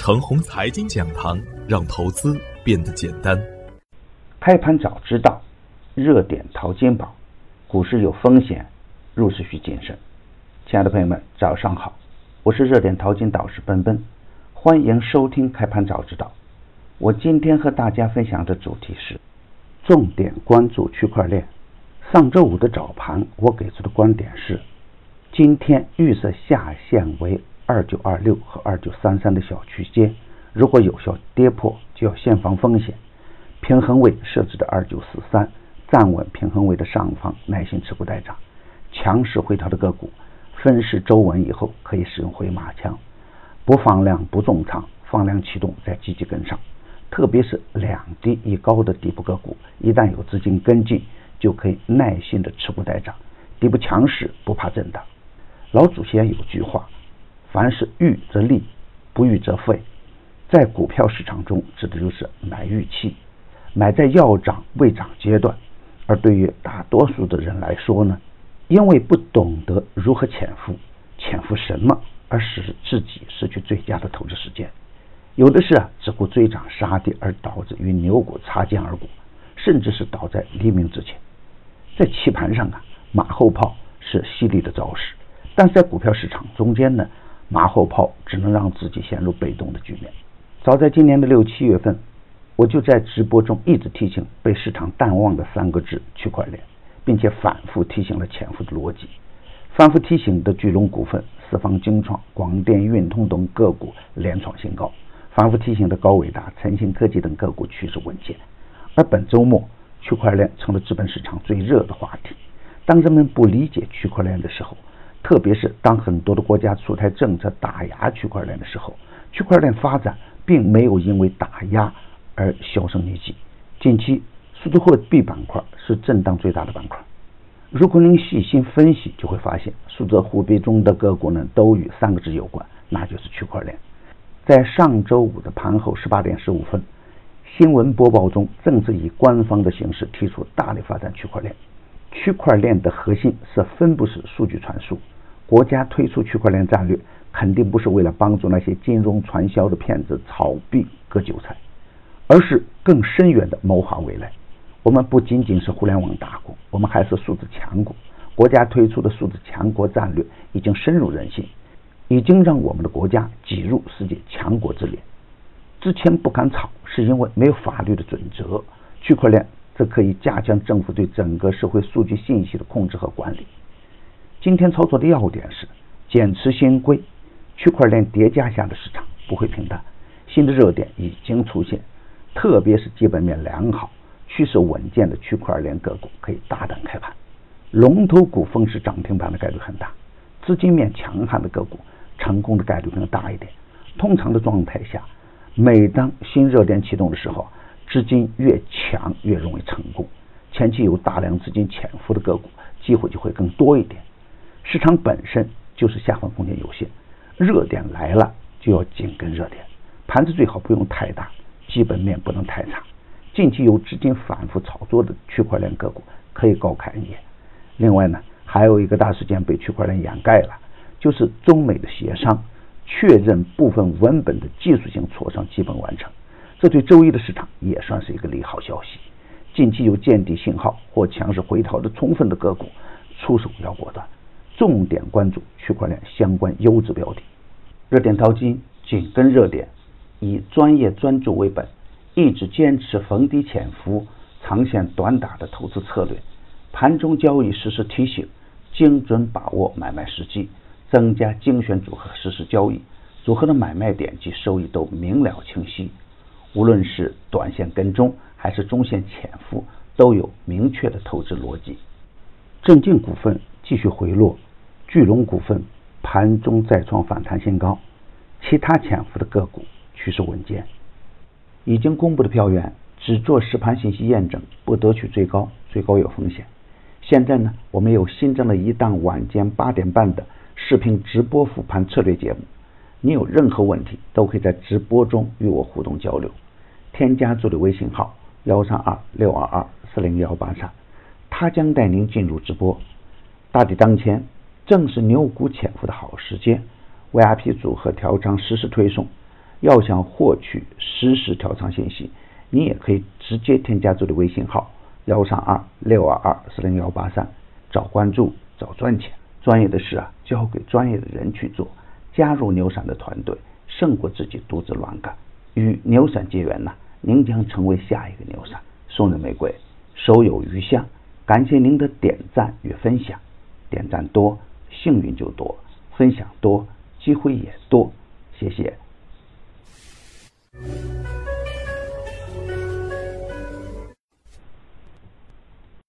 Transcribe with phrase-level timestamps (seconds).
[0.00, 1.38] 程红财经讲堂，
[1.68, 3.38] 让投资变得简单。
[4.40, 5.42] 开盘早知道，
[5.94, 7.14] 热点淘金宝，
[7.68, 8.64] 股市有风险，
[9.14, 9.98] 入市需谨慎。
[10.64, 11.98] 亲爱的朋友们，早上好，
[12.42, 14.02] 我是热点淘金导师奔奔，
[14.54, 16.32] 欢迎收听开盘早知道。
[16.96, 19.20] 我今天和大家分享的主题是
[19.84, 21.46] 重点关注区块链。
[22.10, 24.58] 上周五的早盘，我给出的观点是，
[25.34, 27.38] 今天预设下限为。
[27.70, 30.12] 二九二六和二九三三的小区间，
[30.52, 32.92] 如果有效跌破，就要先防风险。
[33.60, 35.48] 平衡位设置的二九四三，
[35.88, 38.34] 站稳平衡位的上方，耐心持股待涨。
[38.90, 40.10] 强势回调的个股，
[40.56, 42.98] 分时周稳以后，可以使用回马枪，
[43.64, 46.58] 不放量不重仓，放量启动再积极跟上。
[47.08, 51.00] 特别是两低一高的底部个股，一旦有资金跟进，
[51.38, 53.14] 就可以耐心的持股待涨。
[53.60, 55.00] 底部强势不怕震荡。
[55.70, 56.88] 老祖先有句话。
[57.52, 58.62] 凡是预则利，
[59.12, 59.80] 不预则废。
[60.48, 63.14] 在股票市场中，指的就是买预期，
[63.72, 65.56] 买在要涨未涨阶段。
[66.06, 68.20] 而对于大多数的人来说呢，
[68.68, 70.76] 因为不懂得如何潜伏，
[71.18, 74.68] 潜伏什么，而使自己失去最佳的投资时间。
[75.36, 79.08] 有的是啊，只顾追涨杀跌，而导致与牛股擦肩而过，
[79.56, 81.16] 甚至是倒在黎明之前。
[81.96, 85.14] 在棋盘上啊，马后炮是犀利的招式，
[85.54, 87.08] 但是在股票市场中间呢？
[87.52, 90.10] 马后炮只能让自己陷入被动的局面。
[90.62, 91.98] 早在今年的六七月份，
[92.54, 96.62] 我就在直播中一直提醒被市场淡忘的三个字“区块链”，
[97.04, 99.08] 并且反复提醒了潜伏的逻辑。
[99.74, 104.92] 反复提醒的巨龙股份、四方精创、广电运通等个股连创新高；
[105.34, 108.36] 反复提醒的高伟达、晨星科技等个股趋势稳健。
[108.94, 109.66] 而本周末，
[110.00, 112.36] 区块链成了资本市场最热的话题。
[112.84, 114.76] 当人们不理解区块链的时候，
[115.22, 118.96] 特别是当很多的国家出台政策打压区块链的时候，
[119.32, 121.92] 区块链发展并没有因为打压
[122.34, 123.34] 而销声匿迹。
[123.78, 124.22] 近期
[124.54, 126.98] 数字货币板块是震荡最大的板块。
[127.70, 133.78] 如果您细心分析，就会发现数字货币中的个股呢都与三个字有关，那就是区块链。
[134.44, 136.82] 在上周五的盘后十八点十五分，
[137.56, 141.54] 新闻播报中正式以官方的形式提出大力发展区块链。
[142.10, 144.98] 区块链的核心是分布式数据传输。
[145.50, 146.96] 国家推出区块链战略，
[147.32, 151.56] 肯定不是为了帮助那些金融传销的骗子炒币割韭菜，
[152.28, 154.30] 而是更深远的谋划未来。
[154.84, 157.92] 我们不仅仅是互联网大国，我们还是数字强国。
[158.36, 161.44] 国家推出的数字强国战略已经深入人心，
[162.06, 164.96] 已经让我们的国家挤入世界强国之列。
[165.80, 168.62] 之前不敢炒，是因为没有法律的准则。
[169.00, 169.44] 区块链。
[169.76, 173.46] 则可以加强政府对整个社会数据信息的控制和管理。
[174.40, 175.68] 今天操作的要点是
[176.08, 176.98] 减持新规，
[177.58, 179.78] 区块链叠加下的市场不会平淡，
[180.26, 181.78] 新的热点已经出现，
[182.34, 183.90] 特别是基本面良好、
[184.26, 187.12] 趋势稳健的区块链个股可以大胆开盘，
[187.70, 189.90] 龙头股封死涨停板的概率很大，
[190.46, 191.78] 资金面强悍的个股
[192.16, 193.52] 成功的概率更大一点。
[193.98, 195.02] 通常的状态下，
[195.54, 197.46] 每当新热点启动的时候。
[197.92, 200.06] 资金越强越容易成功，
[200.52, 202.48] 前期有大量资金潜伏的个股，
[202.80, 204.00] 机会就会更多一点。
[204.72, 206.86] 市场本身就是下方空间有限，
[207.36, 209.64] 热点来了就要紧跟热点，
[210.06, 211.28] 盘子最好不用太大，
[211.66, 212.80] 基本面不能太差。
[213.34, 216.00] 近期有资金反复炒作的区块链个股
[216.32, 217.18] 可以高看一眼。
[217.78, 220.56] 另外呢，还有一个大事件被区块链掩盖了，
[221.00, 222.40] 就是中美的协商，
[222.86, 226.08] 确认部分文本的技术性磋商基本完成。
[226.60, 229.00] 这对周一的市场也算是一个利好消息。
[229.52, 232.66] 近期有见底信号或强势回调的充分的个股，
[233.18, 234.06] 出手要果断，
[234.60, 237.22] 重点关注区块链相关优质标的。
[237.88, 239.66] 热点淘金紧跟热点，
[240.18, 241.66] 以专业专注为本，
[242.14, 244.06] 一直坚持逢低潜伏、
[244.42, 246.20] 长线短打的投资策略。
[246.72, 248.28] 盘中交易实时提醒，
[248.74, 250.50] 精准把握买卖时机，
[250.90, 252.82] 增加精选组合实时交易，
[253.24, 255.90] 组合的买卖点及收益都明了清晰。
[256.52, 259.64] 无论是短线跟踪还是中线潜伏，
[259.96, 261.78] 都有明确的投资逻辑。
[262.62, 264.36] 正静股份继续回落，
[264.90, 265.62] 巨龙股份
[266.02, 267.78] 盘中再创反弹新高，
[268.42, 269.64] 其他潜伏的个股
[269.94, 270.66] 趋势稳健。
[271.64, 276.44] 已经公布的票源只做实盘信息验证，不得取最高，最高有风险。
[277.02, 280.26] 现在呢，我们有新增了一档晚间八点半的
[280.56, 282.40] 视频直播复盘策略节目。
[283.00, 286.28] 你有任何问题，都可以在直播中与我互动交流。
[286.92, 289.64] 添加助理微信号幺三二六二二
[289.94, 290.68] 四零幺八三，
[291.30, 292.76] 他将带您进入直播。
[293.52, 294.24] 大底当前，
[294.70, 296.62] 正是牛股潜伏的好时间
[297.10, 299.04] ，VIP 组合调仓实时推送，
[299.58, 302.08] 要想获取实时调仓信息，
[302.50, 304.70] 你也可以直接添加助理微信号
[305.06, 307.26] 幺三二六二二四零幺八三，
[307.72, 309.10] 找关注，找赚钱。
[309.42, 311.66] 专业的事啊，交给专业的人去做。
[312.14, 315.12] 加入牛散的团队，胜过自己独自乱干。
[315.54, 316.70] 与牛散结缘呢，
[317.00, 318.60] 您将成为下一个牛散。
[318.88, 319.52] 送人玫瑰，
[319.96, 320.86] 手有余香。
[321.26, 323.18] 感谢您的点赞与分享，
[323.68, 324.38] 点赞多，
[324.70, 325.56] 幸运就多；
[325.96, 326.66] 分享多，
[326.98, 327.92] 机会也多。
[328.38, 328.76] 谢谢。